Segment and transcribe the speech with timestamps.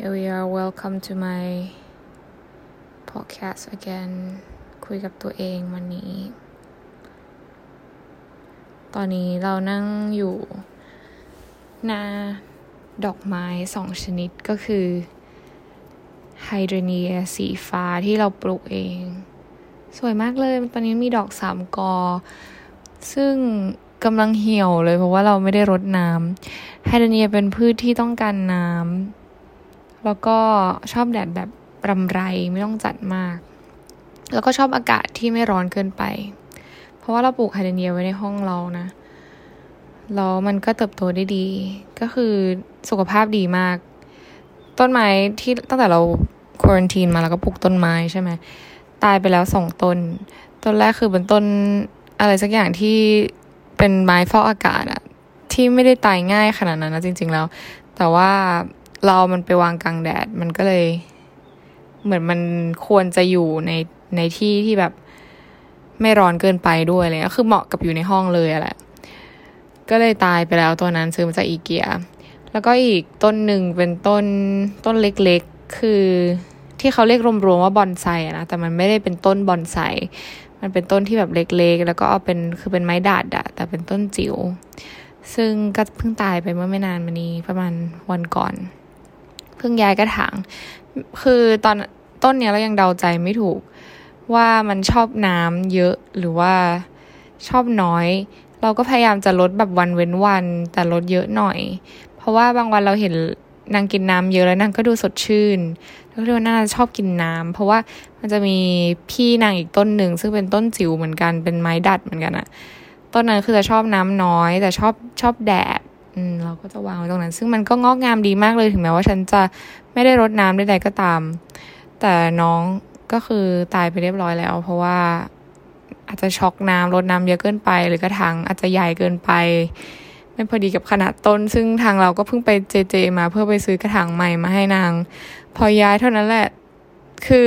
[0.00, 1.46] Here we are welcome to my
[3.10, 4.12] podcast again
[4.84, 6.12] คุยกับตัวเองวันนี้
[8.94, 9.84] ตอนนี้เรานั่ง
[10.16, 10.36] อยู่
[11.84, 12.02] หน้า
[13.04, 14.86] ดอกไม้สองชนิดก็คือ
[16.44, 19.00] ไฮเดรเนียสีฟ้าที่เราปลูกเอง
[19.98, 21.94] สวยมากเลย ตอนนี้มีดอกสามกอ
[23.12, 23.34] ซึ่ง
[24.04, 29.17] กำลังเหี่ยวเลยเพราะว่าเราไม่ได้รดน้ำไฮเดรเนียเป็นพืชที่ต้องการน้ำ
[30.08, 30.38] แล้วก็
[30.92, 31.48] ชอบแดดแบบ
[31.88, 32.20] รำไร
[32.52, 33.36] ไม่ต้องจัดมาก
[34.32, 36.02] แล้วก็ชอบอากาศที่ไม่ร้อนเกินไป
[36.98, 38.86] เพราะว่าเราปลูกไฮเดรเนียไว้ในห้องเรานะ
[40.14, 41.46] แล้วมันก็เติบโตได้ดี
[42.00, 42.32] ก็คือ
[42.90, 43.76] สุขภาพดีมาก
[44.78, 45.06] ต้นไม้
[45.40, 46.00] ที่ตั้งแต่เรา
[46.62, 48.30] ควอนตีนมาแล้วก็ปลูกต้นไม้ใช่ไหม
[49.04, 49.98] ตายไปแล้วสองต้น
[50.64, 51.44] ต้นแรกคือเป็นต้น
[52.20, 52.96] อะไรสักอย่างที่
[53.78, 55.02] เป็นไม้ฟอกอากาศอะ
[55.52, 57.46] ที่ไม่ได้ตายง่ายขนาดนั้นนะจริง ๆ แล้ว
[57.96, 58.30] แต่ว่า
[59.06, 60.84] เรามันไปวางกลางแดด มันก็เลย
[62.04, 62.40] เหมือนมัน
[62.86, 63.72] ควรจะอยู่ใน
[64.16, 64.92] ในที่ที่แบบ
[66.00, 68.76] ไม่ร้อนเกินไปด้วยเลยก็คือเหมาะกับอยู่ในห้องเลยอะแหละ
[69.90, 71.86] ก็เลยตายไปแล้วตัวนั้นซื้อมาจากอีเกีย
[72.52, 74.24] แล้วก็อีกต้นหนึ่งเป็นต้น
[74.84, 76.02] ต้นเล็กๆ คือ
[76.80, 79.78] ที่เขาเรียกรวมๆว่าบอนไซนะ แต่มันไม่ได้เป็นต้นบอนไซ
[80.60, 84.34] มันเป็นต้นที่แบบเล็กๆ แล้วก็เอาเป็นคือเป็นไม้ดาดอะแต่เป็นต้นจิ๋ว
[85.34, 87.72] ซึ่งก็เพิ่งตายไปเมื่อไม่นานมานี้ประมาณ
[88.10, 88.54] วันก่อน
[89.58, 90.34] เพิ่งย้ายกระถาง
[91.22, 91.76] คือตอน
[92.24, 93.58] ต้นเนี้ยเรายังเดาใจไม่ถูก
[94.34, 96.54] ว่ามันชอบน้ำเยอะหรือว่า
[97.48, 98.06] ชอบน้อย
[98.62, 101.58] เราก็พยายามจะลดแบบวันเว้นวัน แต่ลดเยอะหน่อย
[102.16, 103.12] เพราะว่าบางวันเราเห็น
[103.74, 105.60] นางกินน้ำเยอะแล้วนางก็ดูสดชื่น
[106.08, 107.78] แล้วก็ดูน่าชอบกินน้ำเพราะว่า
[108.20, 108.58] มันจะมี
[109.10, 112.46] พี่นางอีกต้นหนึ่งซึ่งเป็นต้นจิ๋วเหมือนกันเป็นไม้ดัดเหมือนกันอะ
[113.12, 115.80] ต้นนั้นคือจะชอบน้ำน้อย แต่ชอบชอบแดด
[116.18, 119.42] อืมเราก็จะวางไว้ตรงนั้น ซึ่งมันก็งอกงามดีมากเลยถึงแม้ว่าฉันจะ
[119.92, 121.20] ไม่ได้รดน้ำใดๆก็ตาม
[122.00, 122.62] แต่น้อง
[123.12, 124.98] ก็คือตายไปเรียบร้อยแล้ว เพราะว่า
[126.08, 129.30] อาจจะช็อกน้ำรดน้ำเยอะเกินไป หรือกระถางอาจจะใหญ่เกินไป
[130.32, 134.92] ไม่พอดีกับขนาดต้น ซึ่งทางเราก็เพิ่งไปเจเจมาเพื่อไปซื้อกระถางใหม่มาให้นาง
[135.56, 136.48] พอย้ายเท่านั้นแหละ
[137.26, 137.46] คือ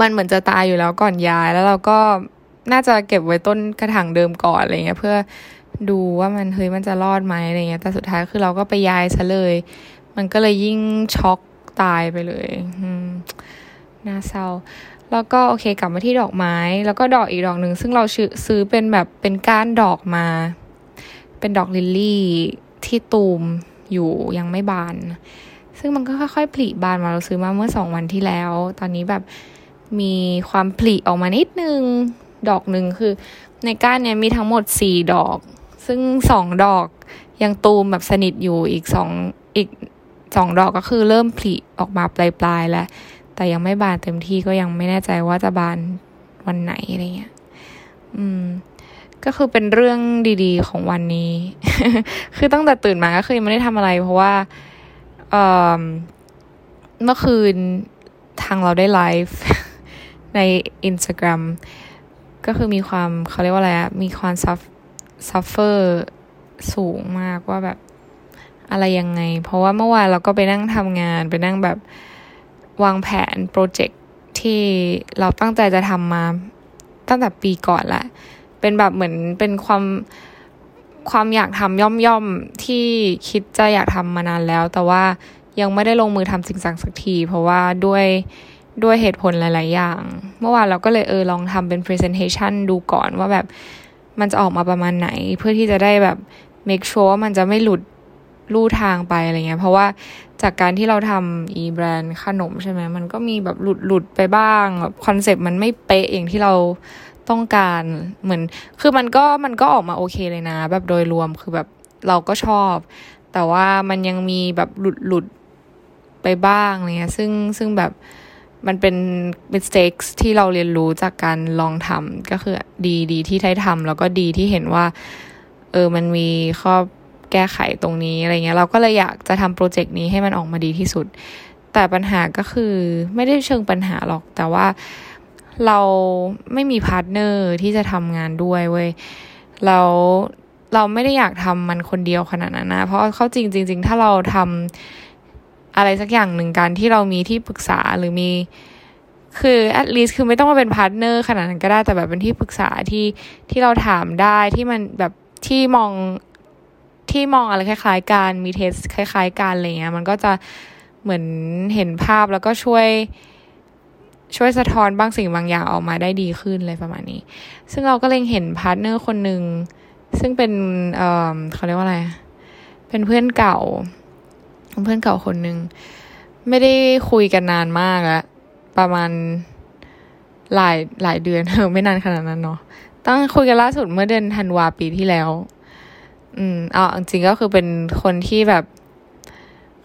[0.00, 1.98] มันเหมือนจะตายอยู่แล้วก่อนย้ายแล้วเราก็
[2.72, 5.16] น่าจะเก็บไว้ต้นกระถางเดิมก่อนอะไรเงี้ยเพื่อ
[5.90, 9.54] ดูว่ามันเฮ้ยมันจะรอดไหมอะไรเงี้ย แต่สุดท้ายคือเราก็ไปย้ายซะเลย
[10.16, 10.78] มันก็เลยยิ่ง
[11.16, 11.38] ช็อก
[11.82, 12.48] ตายไปเลย
[14.06, 14.46] น่าเศร้า
[15.12, 16.56] แล้วก็โอเคกลับมาที่ดอกไม้
[16.86, 18.04] แล้วก็ดอกอีกดอกหนึ่งซึ่งเรา
[18.46, 20.26] ซื้อเป็นแบบเป็นก้านดอกมา
[21.38, 22.22] เป็นดอกลิลลี่
[22.84, 23.42] ที่ตูม
[23.92, 24.96] อยู่ยังไม่บาน
[25.78, 29.22] ซึ่งมันก็ค่อยๆผลิบานมาเราซื้อมาเมื่อสองวันที่แล้ว ตอนนี้แบบ
[30.00, 30.14] มี
[30.50, 31.80] ความผลิออกมานิดนึง
[32.48, 33.12] ดอกหนึ่งคือ
[33.64, 35.38] ในก้านเนี้ยมีทั้งหมดสี่ดอก
[35.88, 36.00] ซึ่ง
[36.30, 36.86] สองดอก
[37.42, 39.08] ยังตูมแบบสนิทอยู่อีกสอง
[39.56, 39.68] อีก
[40.36, 42.86] สองดอกก็คือเริ่มผลิออกมาปลายๆแล้ว
[43.34, 45.78] แต่ยังไม่บานเต็มที่ก็ยังไม่แน่ใจว่าจะบาน
[46.46, 47.32] วันไหนอะไรเงี้ย
[48.16, 48.42] อืม
[49.24, 50.00] ก็คือเป็นเรื่อง
[50.44, 51.32] ดีๆของวันนี้
[52.36, 54.32] คือตั้งแต่ตื่นมาก็คือยังไม่ได้ทำอะไร เพราะว่า
[55.30, 57.54] เมื่อคืน
[58.42, 59.36] ทางเราได้ไลฟ์
[60.34, 60.40] ใน
[60.88, 61.42] Instagram
[62.46, 64.58] ก็คือมีความเขาเรียกว่าอะไรอะมีความ suf
[65.28, 66.02] suffer
[66.72, 67.78] สูงมากว่าแบบ
[68.70, 71.78] อะไรยังไง เพราะว่าเมื่อวานเราก็ไปนั่งทำงาน ไปนั่งแบบ
[72.82, 74.00] วางแผนโปรเจกต์
[74.40, 74.62] ที่
[75.18, 76.24] เราตั้งใจจะทำมา
[77.08, 78.02] ตั้งแต่ปีก่อนละ
[78.60, 79.82] เป็นแบบเหมือนเป็นความ
[81.10, 82.24] ความอยากทำย่อมย่อม
[82.64, 82.84] ที่
[83.28, 85.02] คิดจะอยากทำมานานแล้ว แต่ว่า
[85.60, 88.06] ยังไม่ได้ลงมือทำสิ่งสังสักที เพราะว่าด้วย
[88.84, 90.00] ด้วยเหตุผลหลาย ๆ อย่าง
[90.40, 93.46] เมื่อวานเราก็เลยเออลองทำเป็น presentation ดูก่อนว่าแบบ
[94.20, 95.08] มันจะออกมาประมาณไหน
[95.38, 96.16] เพื่อที่จะได้แบบ
[96.68, 97.80] make sure ว่ามันจะไม่หลุด
[98.54, 99.86] ลู่ทางไปอะไรเงี้ย เพราะว่า
[100.42, 106.52] จากการที่เราทำอีแบรนด์ขนมใช่ไหมมันก็มีแบบหลุดหลุดไปบ้างแบบคอนเซปต์มันไม่เป๊ะอย่างที่เรา
[107.30, 107.82] ต้องการ
[108.22, 108.42] เหมือน
[108.80, 111.68] คือมันก็มันก็ออกมาโอเคเลยนะ แบบโดยรวมคือแบบ
[112.08, 112.74] เราก็ชอบ
[113.32, 115.24] แต่ว่ามันยังมีแบบหลุดหลุด
[116.22, 117.92] ไปบ้างเงี้ยซึ่งซึ่งแบบ
[118.66, 118.96] มันเป็น
[119.54, 122.54] mistakes ที่เราเรียนรู้จากการลองทำก็คือ
[122.86, 124.84] ดีดีที่ได้ทำแล้วก็ดีที่เห็นว่า
[125.72, 126.28] เออมันมี
[126.60, 126.74] ข้อ
[127.32, 131.06] แก้ไขตรงนี้อะไรเงี้ย เราก็เลยอยากจะทำโปรเจกต์นี้ให้มันออกมาดีที่สุด
[131.72, 132.74] แต่ปัญหาก็คือ
[133.14, 134.66] ไม่ได้เชิงปัญหาหรอก แต่ว่า
[135.66, 135.80] เรา
[136.52, 138.88] ไม่มี partner ที่จะทำงานด้วยเว้ย
[139.66, 139.80] เรา
[140.74, 145.07] เราไม่ได้อยากทำมันคนเดียวขนาดนั้นนะ เพราะเอาจริงจริงถ้าเราทำ
[145.78, 148.30] อะไรสักอย่างหนึ่งการที่เรามีที่ปรึกษาหรือมี
[149.40, 153.04] คือ at least คือไม่ต้องมาเป็น partner ขนาดนั้นก็ได้แต่แบบเป็นที่ปรึกษาที่
[153.50, 155.12] ที่เราถามได้ที่มันแบบ
[155.46, 155.90] ที่มอง
[157.10, 160.32] ที่มองอะไรคล้ายๆกันมี taste คล้ายๆกันอะไรเงี้ยมันก็จะ
[161.02, 161.24] เหมือน
[161.74, 162.88] เห็นภาพแล้วก็ช่วย
[164.36, 167.20] ช่วยสะท้อนบางสิ่งบางอย่างออกมาได้ดีขึ้นเลยประมาณนี้
[167.72, 169.42] ซึ่งเราก็เลยเห็น partner คนหนึ่ง
[170.20, 170.52] ซึ่งเป็น
[170.96, 171.98] เอ่อเขาเรียกว่าอะไร
[172.88, 173.58] เป็นเพื่อนเก่า
[174.84, 175.56] เพื่อนเก่าคนหนึ่ง
[176.48, 176.74] ไม่ได้
[177.10, 178.22] คุยกันนานมากอะ
[178.78, 179.10] ประมาณ
[180.54, 182.58] หลายหลายเดือนเออไม่นานขนาดนั้นเนาะ
[183.04, 185.28] ตั้งคุยกันล่าสุดเมื่อเดือนธันวาปีที่แล้ว
[186.38, 187.66] อืมเอาจริงก็คือเป็น
[188.02, 188.64] คนที่แบบ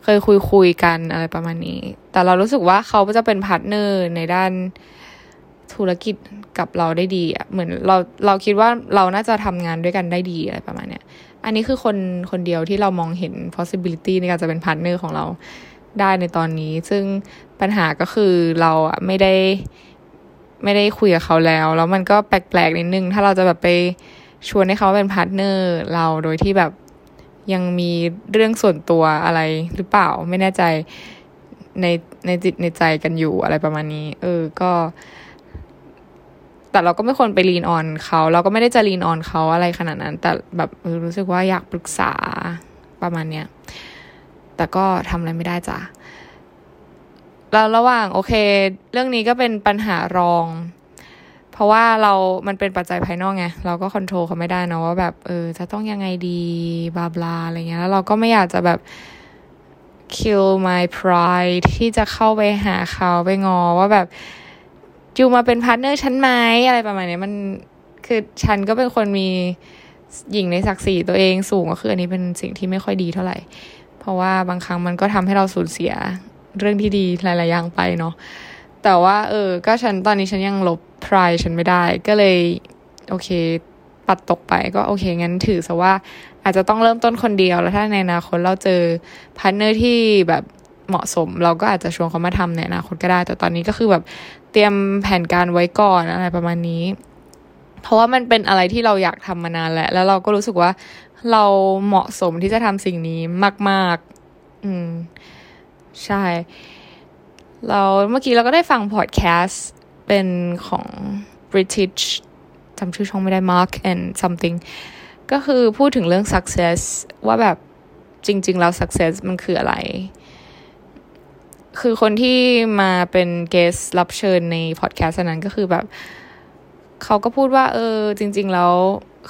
[0.04, 1.80] เคยคุยคุยกันอะไรประมาณนี้
[2.12, 4.52] แต่เรารู้สึกว่าเขาจะเป็น partner ในด้าน
[5.74, 6.16] ธุรกิจ
[6.58, 7.96] กับเราได้ดีอะเหมือนเรา
[8.26, 11.04] เราคิดว่าเราน่าจะทำงานด้วยกันได้ดีอะไรประมาณเนี้ย
[11.46, 11.98] อันนี้คือคน
[12.32, 15.26] คนเดียวที่เรามองเห็น possibility ในการจะเป็น partner ของเรา
[16.00, 17.04] ได้ในตอนนี้ ซึ่ง
[17.62, 19.34] ปัญหาก็คือเราอะไม่ได้
[20.64, 23.68] ไม่ได้คุยกับเขาแล้ว แล้วมันก็แปลกๆนิดนึง ถ้าเราจะแบบไป
[24.50, 26.72] ชวนให้เขาเป็น partner เราโดยที่แบบ
[27.54, 27.92] ยังมี
[28.34, 29.42] เรื่องส่วนตัวอะไร
[29.76, 30.64] หรือเปล่าไม่แน่ใจ
[31.82, 31.86] ใน
[32.28, 34.72] ในจิตในใจกันอยู่อะไรประมาณนี้ เออ ก็
[36.74, 40.70] แต่เราก็ไม่ควรไป lean on เขา เราก็ไม่ได้จะ lean on เขาอะไรขนาดนั้น แต่แบบ
[41.04, 42.12] รู้สึกว่าอยากปรึกษา
[43.02, 43.48] ประมาณเนี้ย
[44.56, 45.80] แต่ก็ทำอะไรไม่ได้จ้ะ
[47.52, 48.34] แล้วระหว่างโอเค
[48.92, 50.46] เรื่องนี้ก็เป็นปัญหารอง
[51.52, 52.14] เพราะว่าเรา
[52.48, 56.42] มันเป็นปัจจัยภายนอกไง เราก็ควบคุมเขาไม่ได้นะว่าแบบเออจะต้องยังไงดี
[56.98, 58.80] blah blah อะไรเงี้ย แล้วเราก็ไม่อยากจะแบบ
[60.16, 64.08] kill my pride ที่จะเข้าไปหาเขาไปง้อว่าแบบ
[65.18, 66.30] you มาเป็น partner ฉันไหม
[66.68, 67.34] อะไรประมาณนี้มัน
[68.06, 69.28] คือฉันก็เป็นคนมี
[70.32, 73.38] หยิ่งในศักดิ์ศรีตัวเองสูงก็คืออันนี้เป็นสิ่งที่ไม่ค่อยดีเท่าไหร่
[74.00, 75.94] เพราะว่าบางครั้งมันก็ทำให้เราสูญเสีย
[76.60, 78.14] เรื่องที่ดีหลายๆอย่างไปเนาะ
[78.84, 82.38] แต่ว่า เออ ก็ฉันตอนนี้ฉันยังลบ pride ฉันไม่ได้ ก็เลย
[83.10, 83.30] โอเค
[84.08, 85.94] ปัดตกไปก็โอเคงั้นถือซะว่า
[86.44, 88.82] อาจจะต้องเริ่มต้นคนเดียวแล้วถ้าในอนาคตเราเจอ
[89.38, 89.98] partner ที่
[90.30, 90.44] แบบ
[90.90, 94.04] เหมาะสม เราก็อาจจะชวนเขามาทำในอนาคตก็ได้ แต่ตอนนี้ก็คือแบบ
[94.52, 96.84] เตรียมแผนการไว้ก่อนอะไรประมาณนี้
[97.82, 100.72] เพราะว่ามันเป็นอะไรที่เราอยากทำมานานแล้ว แล้วเราก็รู้สึกว่า
[101.32, 101.46] เรา
[101.86, 103.22] เหมาะสมที่จะทำสิ่งนี้
[103.70, 103.98] มาก
[104.32, 104.90] ๆ อืม
[106.06, 106.24] ใช่
[107.70, 107.82] เรา
[108.12, 109.66] เมื่อกี้เราก็ได้ฟังพอดแคสต์
[110.08, 110.28] เป็น
[110.68, 110.86] ของ
[111.52, 112.04] British
[112.78, 114.56] จำชื่อช่องไม่ได้ Mark and something
[115.32, 116.80] ก็คือพูดถึงเรื่อง success
[117.28, 117.58] ว่าแบบ
[118.28, 119.76] จริง ๆ แล้ว success มันคืออะไร
[121.80, 122.38] คือคนที่
[122.82, 125.86] มาเป็นเกสรับเชิญในพอดแคสต์นั้นก็คือแบบ
[127.04, 128.74] เขาก็พูดว่า เออ จริง ๆ แล้ว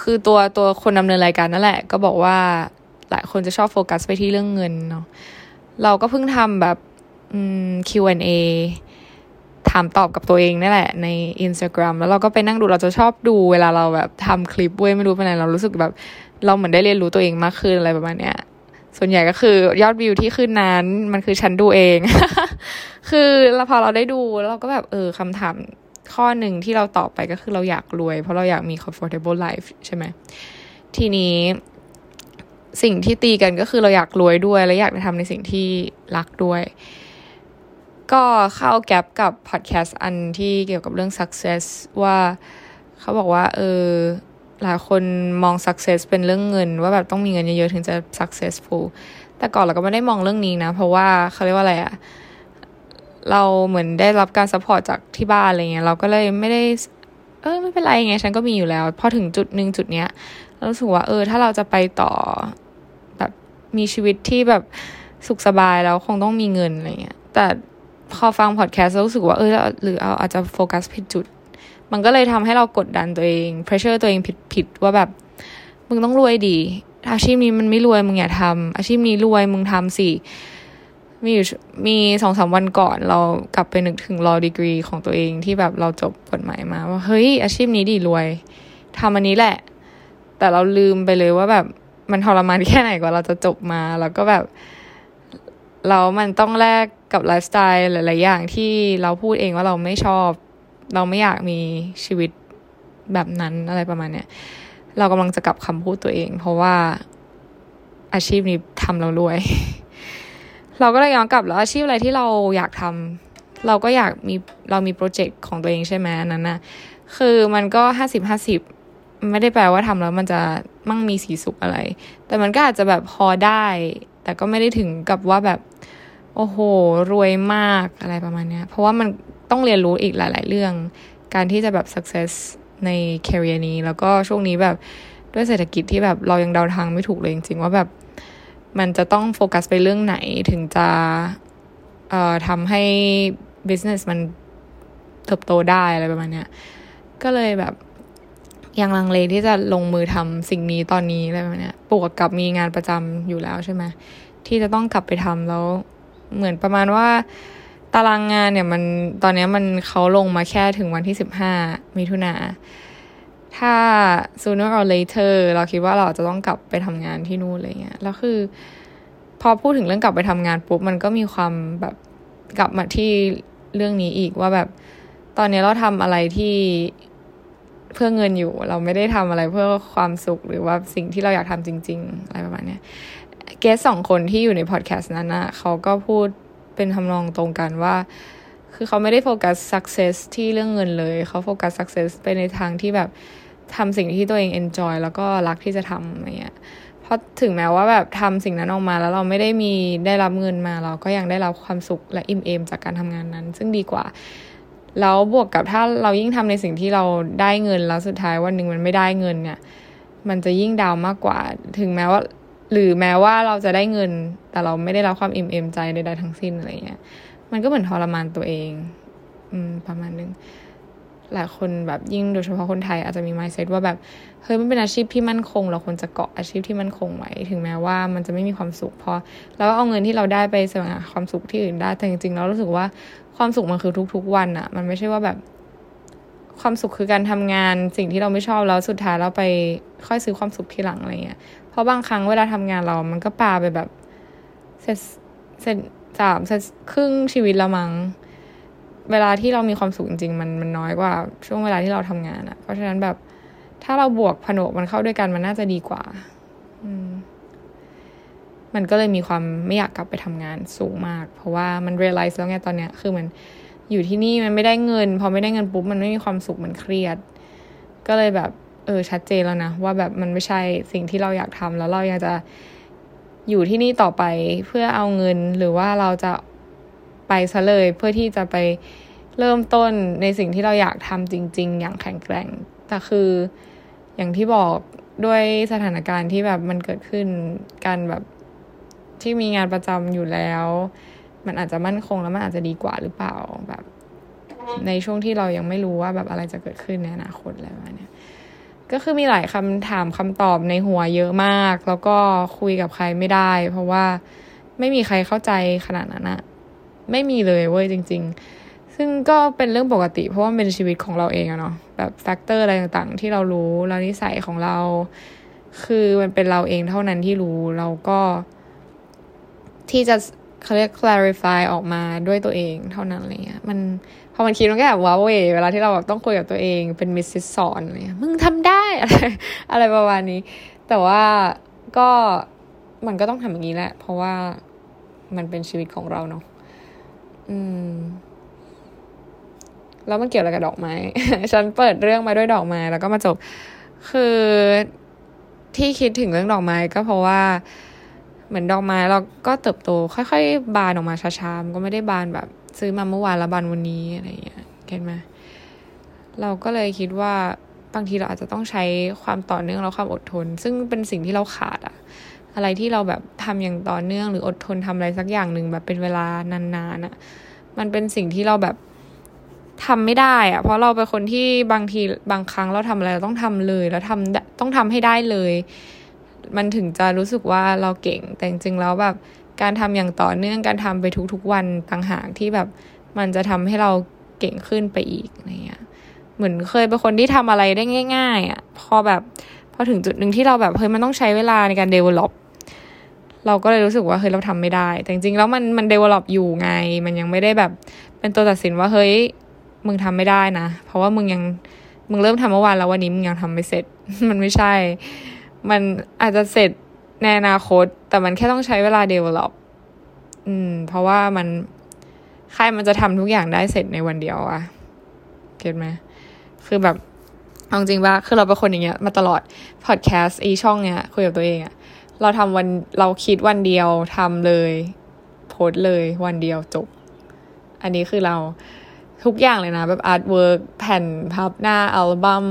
[0.01, 2.37] คือตัวตัวคนดำเนินรายการนั่นแหละ ก็บอกว่า
[3.11, 5.05] หลายคนจะชอบโฟกัสไปที่เรื่องเงินเนาะ
[5.83, 6.77] เราก็เพิ่งทำแบบ
[7.89, 8.29] Q&A
[9.69, 11.07] ถามตอบกับตัวเองนี่แหละ ใน
[11.45, 15.91] Instagram แล้วเราก็ไปนั่งดูเราจะชอบดูเวลาเราแบบทำคลิปเว้ยไม่รู้เป็นไรเรารู้สึกแบบ
[16.45, 18.35] เราเหมือนได้เรียนรู้ตัวเองมากขึ้นอะไรประมาณเนี้ย
[18.97, 21.99] ส่วนใหญ่ก็คือยอดวิวที่ขึ้นนั้นมันคือฉันดูเอง
[23.09, 25.55] คือเราพอเราได้ดูเราก็แบบเออคำถาม
[26.13, 30.03] ข้อหนึ่งที่เราตอบไปก็คือเราอยากรวย เพราะเราอยากมี comfortable life ใช่ไหม
[30.97, 31.35] ทีนี้
[32.83, 35.67] สิ่งที่ตีกันก็คือเราอยากรวยด้วย และอยากไปทำในสิ่งที่
[36.15, 36.61] รักด้วย
[38.13, 38.23] ก็
[38.55, 41.63] เข้าแก๊ปกับพอดแคสต์อันที่เกี่ยวกับเรื่อง success
[42.03, 42.17] ว่า
[42.99, 43.87] เขาบอกว่า เออ
[44.63, 45.03] หลายคน
[45.43, 48.83] มอง success เป็นเรื่องเงิน ว่าแบบต้องมีเงินเยอะๆ ถึงจะ successful
[49.37, 51.93] แต่ก่อนเราก็ไม่ได้มองเรื่องนี้นะ เพราะว่าเขาเรียกว่าอะไรอะ
[53.31, 56.61] เราเหมือนได้รับการ support จากที่บ้านอะไรเงี้ยเราก็เลยไม่ได้
[57.41, 60.09] เออไม่เป็นไรไงฉันก็มีอยู่แล้ว พอถึงจุดหนึ่งจุดเนี้ย
[60.55, 62.11] เรารู้สึกว่าเออ ถ้าเราจะไปต่อ
[63.17, 63.31] แบบ
[63.77, 64.63] มีชีวิตที่แบบ
[65.27, 67.45] สุขสบายแล้วคงต้องมีเงินอะไรเงี้ยแต่
[68.13, 69.51] พอฟังพอดแคสต์รู้สึกว่าเออ
[69.83, 71.25] หรือเอาอาจจะโฟกัสผิดจุด
[71.93, 75.09] มันก็เลยทำให้เรากดดันตัวเองเพรสเชอร์ตัวเองผิดผิดว่าแบบ
[75.87, 76.57] มึงต้องรวยดี
[77.11, 80.09] อาชีพนี้มันไม่รวยมึงอย่าทำอาชีพนี้รวยมึงทำสิ
[81.23, 81.45] มีอยู่
[81.85, 83.19] มีสองสามวันก่อนเรา
[83.55, 88.27] กลับไปนึกถึงรอดีกรีของตัวเองที่แบบเราจบกฎหมายมา ว่าเฮ้ย อาชีพนี้ดีรวย
[88.99, 89.55] ทำอันนี้แหละ
[90.37, 91.65] แต่เราลืมไปเลยว่าแบบ
[92.11, 94.43] มันทรมานแค่ไหนกว่าเราจะจบมา แล้วก็แบบ
[95.87, 98.71] เรามันต้องแลกกับไลฟ์สไตล์หลาย ๆ อย่างที่
[99.01, 100.29] เราพูดเองว่าเราไม่ชอบ
[100.93, 101.59] เราไม่อยากมี
[102.05, 102.31] ชีวิต
[103.13, 104.27] แบบนั้นอะไรประมาณเนี้ย
[104.97, 106.75] เรากำลังจะกลับคำพูดตัวเอง เพราะว่า
[108.13, 109.37] อาชีพนี้ทำเรารวย
[110.79, 112.25] เราก็เลยย้อนกลับแล้วอาชีพอะไรที่เรา
[112.55, 114.35] อยากทำเราก็อยากมี
[114.71, 116.57] เรามีโปรเจกต์ของตัวเองใช่ไหมนั้นนะ
[117.17, 118.59] คือมันก็ห้าสิบห้าสิบ
[119.31, 120.39] ไม่ได้แปลว่าทำแล้วมันจะ
[120.89, 121.77] มั่งมีสีสุขอะไร
[122.27, 123.65] แต่มันก็อาจจะแบบพอได้
[124.23, 125.59] แต่ก็ไม่ได้ถึงกับว่าแบบ
[126.35, 126.57] โอ้โห
[127.11, 129.07] รวยมากอะไรประมาณเนี้ย เพราะว่ามัน
[129.53, 130.73] ต้องเรียนรู้อีกหลาย ๆ เรื่อง
[131.33, 132.31] การที่จะแบบ success
[132.85, 132.89] ใน
[133.27, 134.75] career นี้ แล้วก็ช่วงนี้แบบ
[135.33, 137.87] ด้วยเศรษฐกิจที่แบบเรายังเดาทางไม่ถูกเลยจริง ๆ ว่าแบบ
[138.79, 140.15] มันจะต้องโฟกัสไปเรื่องไหน
[140.51, 140.87] ถึงจะ
[142.09, 142.81] เอ่อทำให้
[143.69, 144.19] business มัน
[145.25, 146.47] เติบโตได้อะไรประมาณเนี้ย
[147.23, 147.73] ก็เลยแบบ
[148.79, 153.83] ยังลังเลที่จะลงมือทำสิ่งนี้ตอนนี้อะไรแบบเนี้ยปวกกับมีงานประจำอยู่แล้วใช่ไหม
[154.47, 155.65] ที่จะต้องกลับไปทำแล้ว
[156.35, 157.07] เหมือนประมาณว่า
[157.93, 158.81] ตารางงานเนี่ยมัน
[159.23, 161.53] ตอนนี้มันเขาลงมาแค่ถึงวันที่สิบห้า
[161.97, 162.33] มิถุนา
[163.57, 163.73] ถ้า
[164.41, 168.37] sooner or later เราคิดว่าเราจะต้องกลับไปทำงานที่นู่นอะไรเงี้ยแล้วคือ
[169.41, 171.95] พอพูดถึงเรื่องกลับไปทำงานปุ๊บมันก็มีความแบบ
[172.59, 173.11] กลับมาที่
[173.75, 174.67] เรื่องนี้อีกว่าแบบ
[175.37, 176.55] ตอนนี้เราทำอะไรที่
[177.93, 182.77] เพื่อเงินอยู่ เราไม่ได้ทำอะไรเพื่อความสุขหรือว่าสิ่งที่เราอยากทำจริง ๆ อะไรประมาณนี้
[183.59, 186.27] เกสสองคนที่อยู่ในพอดแคสต์นั้นนะเขาก็พูด
[186.75, 187.95] เป็นทำนองตรงกันว่า
[188.73, 193.09] คือเขาไม่ได้โฟกัส success ที่เรื่องเงินเลย เขาโฟกัส success ไปในทางที่แบบ
[193.75, 196.55] ทำสิ่งที่ตัวเอง enjoy แล้วก็รักที่จะทำอะไรเงี้ย
[197.01, 199.73] เพราะถึงแม้ว่าแบบทำสิ่งนั้นออกมาแล้วเราไม่ได้มี
[200.05, 204.05] ได้รับเงินมา เราก็ยังได้รับความสุขและอิ่มเอมจากการทำงานนั้น ซึ่งดีกว่า
[204.99, 207.03] แล้วบวกกับถ้าเรายิ่งทำในสิ่งที่เรา
[207.41, 209.59] ได้เงินแล้วสุดท้ายวันหนึ่งมันไม่ได้เงินเนี่ย
[210.29, 211.39] มันจะยิ่งดาวมากกว่า
[211.79, 212.21] ถึงแม้ว่า
[212.73, 214.11] หรือแม้ว่าเราจะได้เงิน
[214.51, 216.99] แต่เราไม่ได้รับความอิ่มเอมใจใดๆทั้งสิ้นอะไรเงี้ย
[217.51, 218.71] มันก็เหมือนทรมานตัวเอง
[219.51, 220.31] อืม ประมาณนึง
[221.33, 223.97] หลายคนแบบยิ่งโดยเฉพาะคนไทยอาจจะมี mindset ว่าแบบ
[224.43, 229.13] เฮ้ยมันเป็นอาชีพที่มั่นคง เราควรจะเกาะอาชีพที่มั่นคงไว้ ถึงแม้ว่ามันจะไม่มีความสุขพอ
[229.57, 232.85] แล้วก็เอาเงินที่เราได้ไปแสวงหาความสุขที่อื่นได้ แต่จริงๆเรารู้สึกว่า
[233.37, 235.37] ความสุขมันคือทุก ๆ วันอะมันไม่ใช่ว่าแบบ
[236.61, 239.41] ความสุขคือการทำงานสิ่งที่เราไม่ชอบแล้วสุดท้ายเราไป
[240.07, 241.39] ค่อยซื้อความสุขทีหลังอะไรเงี้ย
[241.73, 243.89] เพราะบางครั้งเวลาทำงานเรา มันก็ปาไปแบบ
[244.81, 244.97] เสร็จ
[245.61, 245.77] เสร็จ
[246.19, 246.61] สามเสร็จ
[246.91, 247.91] ครึ่งชีวิตละมัง้ง
[249.11, 251.11] เวลาที่เรามีความสุขจริงมันมันน้อยกว่า
[251.47, 253.15] ช่วงเวลาที่เราทำงานอะเพราะฉะนั้นแบบ
[253.83, 256.03] ถ้าเราบวกผนวกมันเข้าด้วยกันมันน่าจะดีกว่า
[256.83, 257.09] อืม
[258.75, 263.25] มันก็เลยมีความไม่อยากกลับไปทำงานสูงมาก เพราะว่ามัน realize แล้วไงตอนเนี้ย คือมัน
[263.91, 267.17] อยู่ที่นี่มันไม่ได้เงิน พอไม่ได้เงินปุ๊บมันไม่มีความสุขมันเครียด
[268.07, 268.51] ก็เลยแบบ
[268.85, 270.61] เออชัดเจนแล้วนะ ว่าแบบมันไม่ใช่
[270.91, 272.33] สิ่งที่เราอยากทำแล้วเราอยากจะ
[273.49, 274.23] อยู่ที่นี่ต่อไป
[274.67, 276.33] เพื่อเอาเงินหรือว่าเราจะ
[277.27, 278.55] ไปซะเลยเพื่อที่จะไป
[279.39, 282.47] เริ่มต้นในสิ่งที่เราอยากทำจริง ๆ อย่างแข็งแกร่ง
[282.87, 283.29] แต่คือ
[284.15, 284.77] อย่างที่บอก
[285.25, 287.27] ด้วยสถานการณ์ที่แบบมันเกิดขึ้น
[287.85, 288.23] การแบบ
[289.21, 290.65] ที่มีงานประจำอยู่แล้ว
[291.45, 293.35] มันอาจจะมั่นคงแล้วมันอาจจะดีกว่าหรือเปล่า
[293.67, 293.83] แบบ
[294.87, 298.09] ในช่วงที่เรายังไม่รู้ว่าแบบอะไรจะเกิดขึ้นในอนาคตอะไรแบบนี้
[298.91, 302.17] ก็คือมีหลายคำถามคำตอบในหัวเยอะมาก แล้วก็
[302.59, 304.05] คุยกับใครไม่ได้ เพราะว่า
[304.79, 305.51] ไม่มีใครเข้าใจ
[305.85, 306.39] ขนาดนั้นอะ
[307.11, 308.21] ไม่มีเลยเว้ยจริง
[308.59, 314.77] ๆ ซึ่งก็เป็นเรื่องปกติ เพราะว่าเป็นชีวิตของเราเองอะเนาะแบบ factor อะไรต่างๆ ที่เรารู้แล้วนิสัยของเรา
[315.83, 318.19] คือมันเป็นเราเองเท่านั้นที่รู้เราก็
[319.91, 320.15] ที่จะ
[320.63, 323.77] เขาเรียก clarify ออกมาด้วยตัวเองเท่านั้นอะไรเงี้ยมัน
[324.33, 329.17] พอมันคิดมันก็แบบว้าเวเวลาที่เราแบบต้องคุยกับตัวเองเป็นมิสซิสสอนอะไรเงี้ยมึงทำได้อะไร
[329.71, 330.39] อะไรประมาณนี้
[330.87, 331.23] แต่ว่า
[331.97, 332.09] ก็
[333.07, 334.33] มันก็ต้องทำอย่างนี้แหละ เพราะว่า
[335.35, 336.43] มันเป็นชีวิตของเราเนาะ
[337.49, 337.57] อื
[337.89, 337.91] ม
[340.07, 340.93] แล้วมันเกี่ยวอะไรกับดอกไม้
[341.51, 343.35] ฉันเปิดเรื่องมาด้วยดอกไม้ แล้วก็มาจบ
[344.09, 344.35] คือ
[345.77, 347.41] ที่คิดถึงเรื่องดอกไม้ก็เพราะว่า
[348.53, 352.47] เหมือนดอกไม้เราก็เติบโต ค่อยๆ บานออกมาช้าๆก็ไม่ได้บานแบบ
[352.79, 355.13] ซื้อมาเมื่อวานแล้วบานวันนี้อะไรอย่างเงี้ยเห็นไหม
[356.41, 357.33] เราก็เลยคิดว่า
[357.93, 358.83] บางทีเราอาจจะต้องใช้
[359.23, 361.95] ความต่อเนื่องแล้วความอดทน ซึ่งเป็นสิ่งที่เราขาดอะ
[362.55, 367.13] อะไรที่เราแบบทำอย่างต่อเนื่องหรืออดทนทำอะไรสักอย่างหนึ่งแบบเป็นเวลานานๆอะ
[367.77, 368.75] มันเป็นสิ่งที่เราแบบ
[369.85, 375.53] ทำไม่ได้อะเพราะเราเป็นคนที่บางทีบางครั้งเราทำอะไรเราต้องทำเลย แล้วทำต้องทำให้ได้เลย
[376.57, 379.15] มันถึงจะรู้สึกว่าเราเก่ง แต่จริงๆแล้วแบบ
[379.61, 382.67] การทำอย่างต่อเนื่องการทำไปทุกๆวันต่างหากที่แบบ
[383.17, 383.91] มันจะทำให้เรา
[384.39, 385.83] เก่งขึ้นไปอีกอะไรเงี้ย
[386.35, 387.83] เหมือนเคยเป็นคนที่ทำอะไรได้
[388.15, 389.21] ง่าย ๆอะ่ะพอแบบ
[389.73, 392.31] พอถึงจุดหนึ่งที่เราแบบเฮ้ยมันต้องใช้เวลาในการ develop
[393.47, 396.69] เราก็เลยรู้สึกว่าเฮ้ยเราทำไม่ได้ แต่จริงๆแล้วมันมันเดเวลลอปอยู่ไง
[397.05, 397.71] มันยังไม่ได้แบบ
[398.19, 399.13] เป็นตัวตัดสินว่าเฮ้ย
[399.85, 401.41] มึงทำไม่ได้นะ เพราะว่ามึงยัง
[402.09, 403.83] มึงเริ่มทำเมื่อวานแล้ววันนี้มึงยังทำไม่เสร็จ
[404.29, 404.73] มันไม่ใช่
[405.69, 405.81] มัน
[406.21, 406.71] อาจจะเสร็จ
[407.23, 409.51] ในอนาคต แต่มันแค่ต้องใช้เวลาเดเวลลอป
[410.47, 411.47] อืม เพราะว่ามัน
[412.53, 414.61] ใครมันจะทำทุกอย่างได้เสร็จในวันเดียวอะ
[415.59, 415.85] get ไหม
[416.65, 416.95] คือแบบ
[417.71, 419.41] จริงว่าคือเราเป็นคนอย่างเงี้ย มาตลอด
[419.85, 421.73] พอดแคสต์อีช่องเนี้ยคุยกับตัวเองอะ
[422.21, 422.67] เราทำวัน
[422.99, 424.71] เราคิดวันเดียวทำเลย
[425.49, 426.87] โพสต์เลยวันเดียวจบ
[427.81, 428.35] อันนี้คือเรา
[429.23, 432.45] ทุกอย่างเลยนะ แบบ artwork แผ่นพับหน้าอัลบั้ม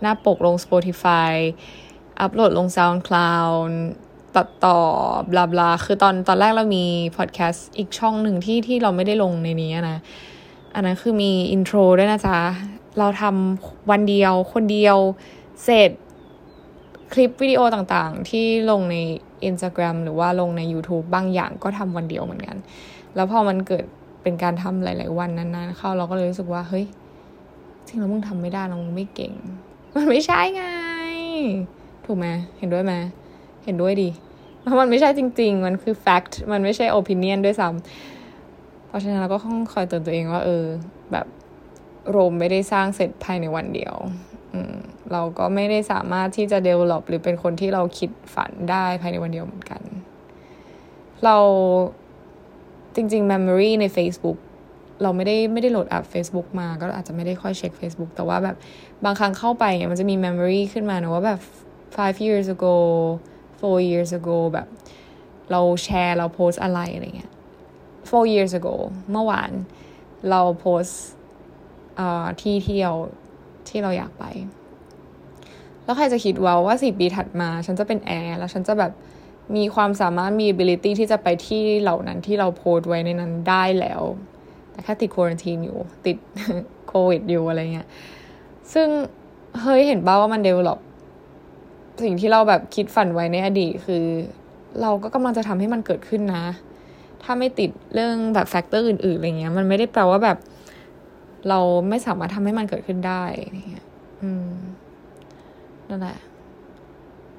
[0.00, 1.32] หน้าปกลง Spotify
[2.22, 3.72] อัปโหลดลง SoundCloud
[4.36, 4.78] ตัดต่อ
[5.30, 6.84] blah blah คือตอนตอนแรกเรามี
[7.16, 9.98] พอดแคสต์อีกช่องหนึ่งที่ที่เราไม่ได้ลงในนี้นะ
[10.74, 12.38] อันนั้นคือมีอินโทรด้วยนะจ๊ะ
[12.98, 14.96] เราทำวันเดียวคนเดียว
[15.64, 15.90] เสร็จ
[17.12, 18.96] คลิปวิดีโอต่างๆ ที่ลงใน
[19.48, 22.56] Instagram หรือว่าลงใน YouTube บางอย่างก็ทำวันเดียวเหมือนกัน
[23.14, 23.84] แล้วพอมันเกิด
[24.22, 26.84] เป็นการทำหลาย ๆ วันนั้นๆเข้าเราก็เลยรู้สึกว่าเฮ้ย
[27.86, 29.32] จริงแล้วมึงทำไม่ได้เราไม่เก่ง
[29.94, 30.64] มันไม่ใช่ไง
[32.06, 32.26] ถูกไหม
[32.58, 32.94] เห็นด้วยไหม
[33.64, 34.10] เห็นด้วยดิ
[34.60, 40.64] เพราะมันไม่ใช่จริง ๆ มันคือ fact มันไม่ใช่ opinion ด้วยซ้ำเพราะฉะนั้นเราก็ต้องคอยเตือนตัวเองว่า เออ
[41.12, 41.26] แบบ
[42.10, 43.94] โรมไม่ได้สร้างเสร็จภายในวันเดียว
[44.52, 44.74] อืม
[45.12, 49.82] เราก็ไม่ได้สามารถที่จะ develop หรือเป็นคนที่เราคิดฝันได้ภายในวันเดียวเหมือนกัน
[51.24, 51.36] เรา
[52.94, 54.38] จริง ๆ memory ใน Facebook
[55.02, 58.56] เราไม่ได้ไม่ได้โหลดอัพ Facebook มา ก็อาจจะไม่ได้ค่อยเช็ค Facebook แต่ว่าแบบ
[59.04, 61.40] บางครั้งเข้าไปเนี้ยมันจะมี memory ขึ้นมานะว่าแบบ
[61.96, 62.76] five years ago
[63.60, 64.68] four years ago แบบ
[65.50, 67.32] เราแชร์เราโพสอะไรอะไรเงี้ย
[68.10, 68.74] four years ago
[69.10, 69.50] เมื่อวาน
[70.30, 70.84] เราโพส
[72.40, 72.94] ที่เที่ยว
[73.68, 74.24] ที่เราอยากไป
[75.84, 78.92] แล้วใครจะคิดว่าว่าสี่ปีถัดมา ฉันจะเป็นแอร์แล้วฉันจะแบบ
[79.56, 84.02] มีความสามารถมี ability ที่จะไปที่เหล่านั้นที่เราโพสไว้ในนั้นได้แล้ว
[84.70, 86.16] แต่แค่ติดควอนตีนอยู่ ติด
[86.88, 87.88] โควิดอยู่อะไรเงี้ย
[88.72, 88.88] ซึ่ง
[89.60, 90.78] เฮ้ยเห็นบ้าว่ามัน develop
[92.02, 94.04] สิ่งที่เราแบบคิดฝันไว้ในอดีตคือ
[94.80, 96.44] เราก็กำลังจะทำให้มันเกิดขึ้นนะ
[97.22, 100.38] ถ้าไม่ติดเรื่องแบบแฟกเตอร์อื่นๆอะไรเงี้ย มันไม่ได้แปลว่าแบบ
[101.48, 101.58] เรา
[101.88, 103.22] ไม่สามารถทำให้มันเกิดขึ้นได้
[103.70, 103.86] เงี้ย
[104.22, 104.48] อืม
[105.88, 106.18] นั่นแหละ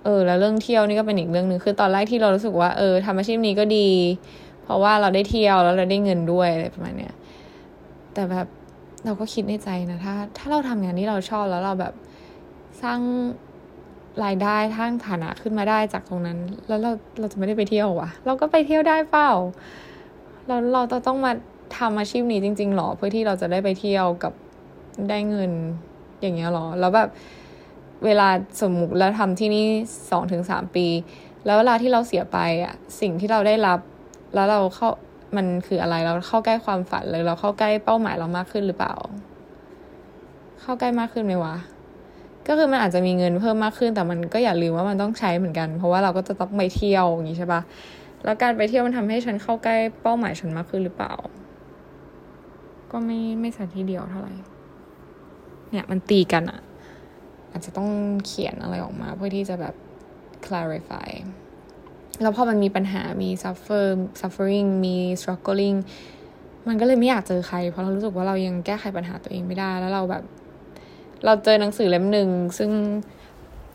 [0.03, 3.89] เออ แล้วเรื่องเที่ยวนี่ก็เป็นอีกเรื่องหนึ่งคือตอนแรกที่เรารู้สึกว่าเออทำอาชีพนี้ก็ดี
[4.63, 7.13] เพราะว่าเราได้เที่ยวแล้วเราได้เงินด้วยอะไรประมาณเนี้ย
[8.13, 8.47] แต่แบบ
[9.05, 11.93] เราก็คิดในใจนะถ้า ถ้าเราทำงานที่เราชอบแล้วเราแบบ
[12.81, 12.99] สร้าง
[14.23, 19.31] รายได้ทางฐานะขึ้นมาได้จากตรงนั้น แล้วเราเราจะไม่ได้ไปเที่ยววะเราก็ไปเที่ยวได้เปล่า
[20.47, 21.31] แล้วเราต้องมา
[21.77, 24.33] ทำอาชีพนี้จริงๆหรอเพื่อที่เราจะได้ไปเที่ยวกับ
[25.09, 25.51] ได้เงิน
[26.21, 27.09] อย่างเงี้ยหรอ แล้วแบบ
[28.05, 28.27] เวลา
[28.61, 29.65] สมมุติเราทำที่นี่
[30.11, 30.87] สองถึงสามปี
[31.45, 33.79] แล้วเวลาที่เราเสียไปอะสิ่งที่เราได้รับ
[34.33, 34.89] แล้วเราเข้า
[35.35, 38.93] มันคืออะไรเราเข้าใกล้ความฝันเลยเราเข้าใกล้เป้าหมายเรามากขึ้นหรือเปล่า
[40.61, 41.55] เข้าใกล้มากขึ้นไหมวะ
[42.47, 47.61] ก็คือมันอาจจะมีเงินเพิ่มมากขึ้น แต่มันก็อย่าลืมว่ามันต้องใช้เหมือนกัน เพราะว่าเราก็จะต้องไปเที่ยวอย่างนี้ใช่ปะ
[48.23, 51.13] แล้วการไปเที่ยวมันทำให้ฉันเข้าใกล้เป้าหมายฉันมากขึ้นหรือเปล่า
[52.91, 54.33] ก็ไม่ไม่สัทีเดียวเท่าไหร่
[55.71, 56.59] เนี่ยมันตีกันอะ
[57.51, 57.89] อาจจะต้อง
[58.25, 59.75] เขียนอะไรออกมา เพื่อที่จะแบบ
[60.45, 61.09] clarify
[62.21, 63.85] แล้วพอมันมีปัญหา มี suffer
[64.21, 65.77] suffering มี struggling
[66.67, 70.23] มันก็เลยไม่อยากเจอใคร เพราะเรารู้สึกว่าเรายังแก้ไขปัญหาตัวเองไม่ได้ แล้วเราแบบ
[71.25, 72.71] เราเจอหนังสือเล่มหนึ่งซึ่ง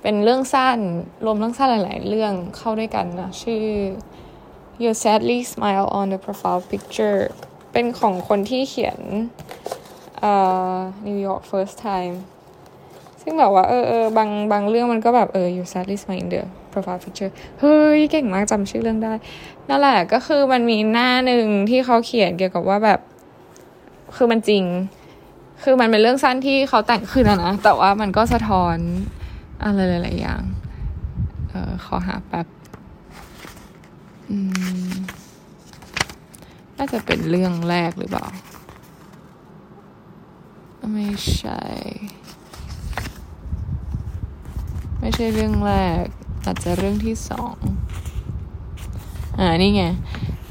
[0.02, 0.78] เป็นเรื่องสั้น
[1.24, 3.64] รวมเรื่องสั้นหลาย ๆ เรื่องเข้าด้วยกันนะชื่อ
[4.82, 7.20] You sadly smile on the profile picture
[7.72, 9.00] เป็นของคนที่เขียน
[10.30, 12.16] uh, New York first time
[13.22, 19.12] ซึ่งแบบว่าเออเออบางบางเรื่องมันก็แบบเออ You sadly smile in the profile picture เฮ้ย เก่งมากจำชื่อเรื่องได้
[19.68, 23.00] นั่นแหละก็คือมันมีหน้าหนึ่งที่เขาเขียนเกี่ยวกับว่าแบบ
[24.16, 24.64] คือมันจริง
[25.62, 28.76] คือมันเป็นเรื่องสั้นที่เขาแต่งขึ้นนะ แต่ว่ามันก็สะท้อน
[29.64, 30.42] อะไรหลายๆอย่าง
[31.50, 32.46] เออขอหาแป๊บ
[36.76, 38.26] น่าจะเป็นเรื่องแรกหรือเปล่า
[40.94, 41.60] ไม่ใช่
[45.00, 46.04] ไม่ใช่เรื่องแรก
[46.44, 47.56] อาจจะเรื่องที่สอง
[49.38, 49.84] อ่า นี่ไง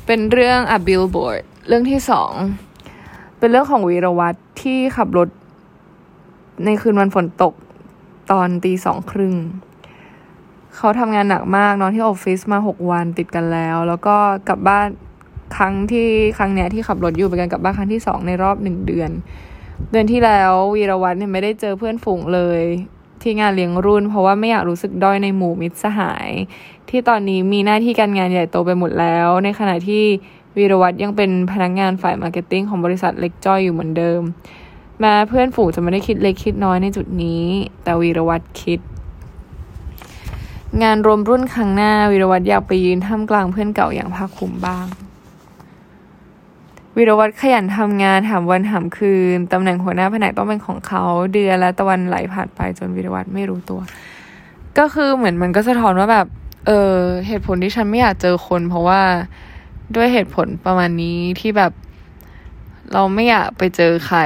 [0.05, 2.31] เป็นเรื่อง a billboard เรื่องที่สอง
[3.39, 5.29] เป็นเรื่องของวีรวัตร ที่ขับรถ
[6.65, 7.53] ในคืนวันฝนตก
[8.31, 9.35] ตอนตีสองครึ่ง
[10.75, 14.15] เขาทำงานหนักมากนอนที่ออฟฟิศมาหกวันติดกันแล้ว แล้วก็
[14.49, 14.87] กลับบ้าน
[15.55, 19.11] ครั้งที่ครั้งเนี้ยที่ขับรถอยู่เป็นการกลับบ้านครั้งที่สองในรอบหนึ่งเดือน
[19.91, 22.61] เดือนที่แล้ววีรวัตรเนี่ยไม่ได้เจอเพื่อนฝูงเลย
[23.21, 26.29] ที่งานเลี้ยงรุ่น เพราะว่าไม่อยากรู้สึกด้อยในหมู่มิตรสหาย
[26.89, 30.03] ที่ตอนนี้มีหน้าที่การงานใหญ่โตไปหมดแล้ว ในขณะที่
[30.57, 34.21] วีรวัตรยังเป็นพนักงานฝ่าย marketing ของบริษัทเล็กจ้อยอยู่เหมือนเดิม
[34.99, 37.43] แม้เพื่อนฝูงจะไม่ได้คิดเล็กคิดน้อยในจุดนี้
[37.83, 38.79] แต่วีรวัตรคิด
[40.83, 44.85] งานรวมรุ่นครั้งหน้าวีรวัตรอยากไปยืนท่ามกลางเพื่อนเก่าอย่างภาคภูมิบ้าง
[46.97, 53.79] วีรวัตรขยันทำงานหามวันหามคืนตำแหน่งหัวหน้าแผนกต้องเป็นของเขา เดือนและตะวันไหลผ่านไปจนวีรวัตรไม่รู้ตัว
[54.77, 56.27] ก็คือเหมือนมันก็สะท้อนว่าแบบ
[56.67, 56.93] เออ
[57.27, 59.01] เหตุผลที่ฉันไม่อยากเจอคน เพราะว่า
[59.95, 61.73] ด้วยเหตุผลประมาณนี้ที่แบบ
[62.93, 64.19] เราไม่อยากไปเจอใคร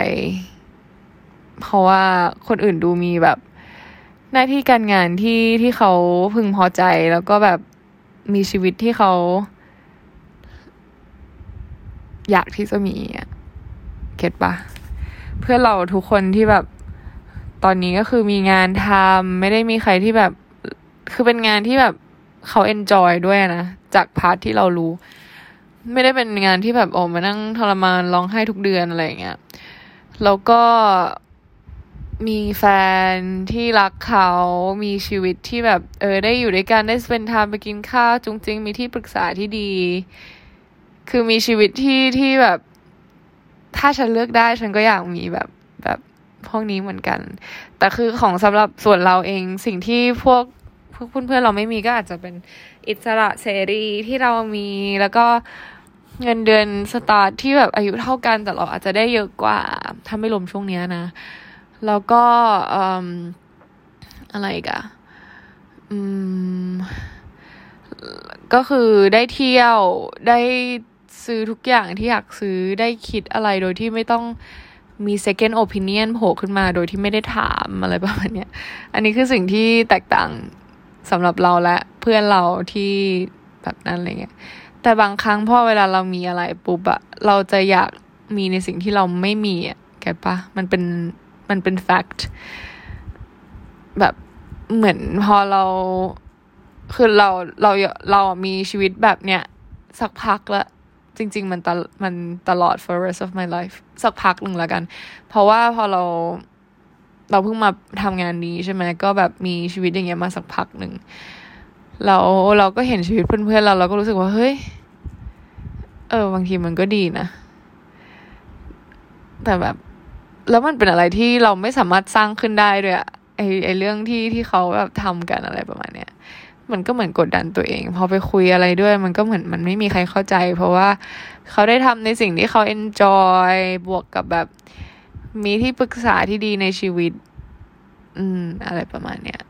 [1.62, 2.04] เพราะว่า
[2.48, 3.38] คนอื่นดูมีแบบ
[4.32, 5.92] หน้าที่การงานที่ที่เขา
[6.36, 7.60] พึงพอใจแล้วก็แบบ
[8.34, 9.14] มีชีวิตที่เขา
[12.32, 13.28] อยากที่จะมีอะ
[14.18, 14.54] get ปะ
[15.40, 16.66] เพื่อนเราทุกคนที่แบบ
[17.64, 20.32] ตอนนี้ก็คือมีงานทำไม่ได้มีใครที่แบบ
[21.14, 21.94] คือเป็นงานที่แบบ
[22.48, 24.92] เขา enjoy ด้วยนะ จาก part ที่เรารู้
[25.92, 29.38] ไม่ได้เป็นงานที่แบบโอ้มานั่งทรมานร้องไห้ทุกเดือนอะไรอย่างเงี้ย
[30.24, 30.62] แล้วก็
[32.28, 32.64] มีแฟ
[33.14, 33.16] น
[33.52, 34.30] ที่รักเขา
[34.84, 39.72] มีชีวิตที่แบบเออได้อยู่ด้วยกันได้สเปนทามไปกินข้าวจุงจริงมีที่ปรึกษาที่ดี
[41.10, 42.60] คือมีชีวิตที่ที่แบบ
[43.78, 45.50] ถ้าฉันเลือกได้ฉันก็อยากมีแบบ
[45.84, 46.00] แบบ
[46.48, 47.20] พวกนี้เหมือนกัน
[47.78, 50.44] แต่คือของสำหรับส่วนเราเองสิ่งที่พวก
[51.10, 52.34] เพื่อนๆเราไม่มีก็อาจจะเป็น
[52.88, 54.70] อิสระเสรีที่เรามี
[55.02, 55.26] แล้วก็
[56.24, 59.60] เงินเดือนสตาร์ทที่แบบอายุเท่ากันแต่เราอาจจะได้เยอะกว่า
[60.08, 61.06] ถ้าไม่รวมช่วงเนี้ยนะ
[61.88, 62.24] แล้วก็
[64.34, 64.82] อะไรกัน
[65.92, 66.00] อื
[66.70, 66.72] ม
[68.54, 69.78] ก็คือได้เที่ยว
[70.28, 70.40] ได้
[71.26, 74.24] ซื้อทุกอย่างที่อยากซื้อได้คิดอะไรโดยที่ไม่ต้อง
[75.06, 78.46] มี second opinion โผล่ขึ้นมาโดยที่ไม่ได้ถามอะไรประมาณนี้
[78.94, 80.30] อันนี้คือสิ่งที่แตกต่าง
[81.10, 82.42] สำหรับเราและเพื่อนเรา
[82.74, 82.92] ที่
[83.64, 84.34] แบบนั้นอะไรเงี้ย
[84.82, 87.90] แต่บางครั้งพอเวลาเรามีอะไรปุ๊บอะเราจะอยาก
[88.38, 90.84] มีในสิ่งที่เราไม่มีอะแกปะมันเป็น
[91.50, 92.20] มันเป็น fact
[94.00, 94.14] แบบ
[94.76, 95.64] เหมือนพอเรา
[96.94, 97.30] คือเรา
[97.62, 97.72] เรา
[98.12, 99.42] เรามีชีวิตแบบเนี้ย
[100.00, 100.64] สักพักละ
[101.18, 101.70] จริง ๆ มันต
[102.04, 102.14] มัน
[102.50, 104.84] ตลอด for rest of my life สักพักหนึ่งแล้วกัน
[105.30, 106.04] เพราะว่าพอเรา
[107.32, 107.70] เราเพิ่งมา
[108.02, 110.94] ทำงานนี้ใช่ไหมก็แบบมีชีวิตอย่างเงี้ยมาสักพักหนึ่ง
[112.06, 112.18] เรา
[112.60, 114.54] เราก็เห็นชีวิตเพื่อนๆเราเราก็รู้สึกว่าเฮ้ย
[116.10, 117.28] เออบางทีมันก็ดีนะ
[119.44, 119.76] แต่แบบ
[120.50, 126.12] แล้วมันเป็นอะไรที่เราไม่สามารถสร้างขึ้นได้ด้วยอะไอไอเรื่องที่ที่เขาแบบทำกันอะไรประมาณเนี้ย
[126.72, 130.88] มันก็เหมือนกดดันตัวเอง พอไปคุยอะไรด้วย มันก็เหมือนมันไม่มีใครเข้าใจ เพราะว่า
[131.52, 133.54] เขาได้ทำในสิ่งที่เขาเอนจอย
[133.88, 134.48] บวกกับแบบ
[135.44, 137.12] มีที่ปรึกษาที่ดีในชีวิต
[138.18, 139.42] อืม อะไรประมาณเนี้ย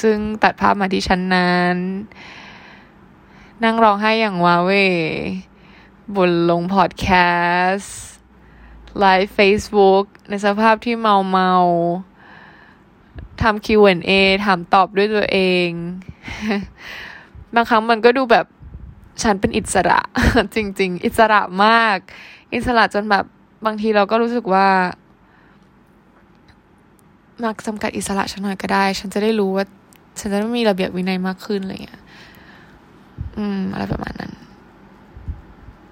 [0.00, 1.76] ซึ่งตัดภาพมาที่ชั้นนั้น
[3.64, 4.70] นั่งร้องไห้อย่างว้าเว
[6.16, 7.06] บนลงพอดแค
[7.70, 8.00] สต์
[8.98, 11.52] ไลฟ์ Facebook ในสภาพที่เมาเมา
[13.42, 14.10] ทำ Q&A
[14.44, 15.68] ถามตอบด้วยตัวเอง
[17.54, 18.46] บางครั้งมันก็ดูแบบ
[19.22, 20.00] ฉันเป็นอิสระ
[20.54, 21.98] จริง ๆ อิสระมาก
[22.54, 23.24] อิสระจนแบบ
[23.66, 24.68] บางทีเราก็รู้สึกว่า
[27.44, 29.64] มาจำกัดอิสระฉันหน่อยก็ได้ ฉันจะได้รู้ว่า
[30.18, 32.00] ฉันจะไม่มีระเบียบวินัยมากขึ้นอะไรเงี้ย
[33.36, 34.32] อืม อะไรประมาณนั้น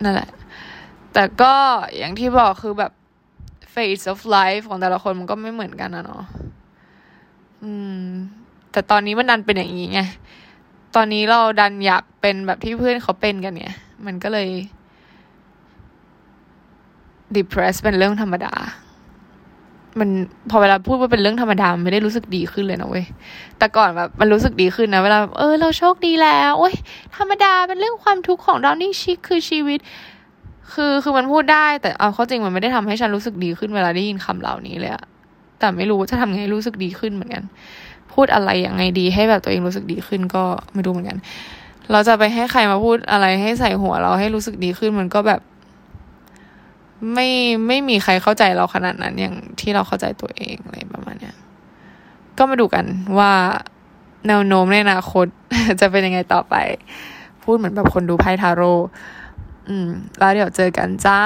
[0.02, 0.30] นั่นแหละ
[1.12, 1.54] แต่ก็
[1.96, 2.92] อย่างที่บอกคือแบบ
[3.74, 6.24] phase of life ของแต่ละคนมันก็ไม่เหมือนกันนะเนาะ
[7.62, 8.04] อืม
[8.72, 10.00] แต่ตอนนี้มันดันเป็นอย่างนี้ไง
[10.96, 14.48] ตอนนี้เราดันอยากเป็นแบบที่เพื่อนเขาเป็นกันเนี่ย มันก็เลย
[17.36, 18.54] depress เป็นเรื่องธรรมดา
[20.00, 20.10] มัน
[20.50, 23.04] พอเวลาพูดว่าเป็นเรื่องธรรมดาไม่ได้รู้สึกดีขึ้นเลยนะเว้ย
[23.58, 26.74] แต่ก่อนแบบมันรู้สึกดีขึ้นนะเวลาเออเราโชคดีแล้วโอ้ย
[27.16, 29.78] ธรรมดาเป็นเรื่องความทุกข์ของเรานี่ชิคคือชีวิต
[30.72, 35.04] คือคือมันพูดได้ แต่เอาเข้าจริงมันไม่ได้ทำให้ฉันรู้สึกดีขึ้นเวลาได้ยินคำเหล่านี้เลยอะ
[35.58, 37.42] แต่ไม่รู้จะทำไงรู้สึกดีขึ้นเหมือนกัน
[38.12, 41.18] พูดอะไรย่างไงดีให้แบบตัวเองรู้สึกดีขึ้นก็ไม่รู้เหมือนกัน
[41.92, 45.40] เราจะไปให้ใครมาพูดอะไรให้ใส่หัวเราให้รู้สึกดีขึ้นมันก็แบบ
[47.12, 47.28] ไม่
[47.66, 51.36] ไม่มีใครเข้าใจเราขนาดนั้นอย่างที่เราเข้าใจตัวเองอะไรประมาณเนี้ย
[52.38, 52.84] ก็มาดูกัน
[53.18, 53.32] ว่า
[54.28, 55.26] แนวโน้มในอนาคต
[55.80, 56.54] จะเป็นยังไงต่อไป
[57.42, 58.72] พูดเหมือนแบบคนดูไพ่ทาโร่
[59.68, 61.20] อืมแล้วเดี๋ยวเจอกันจ้า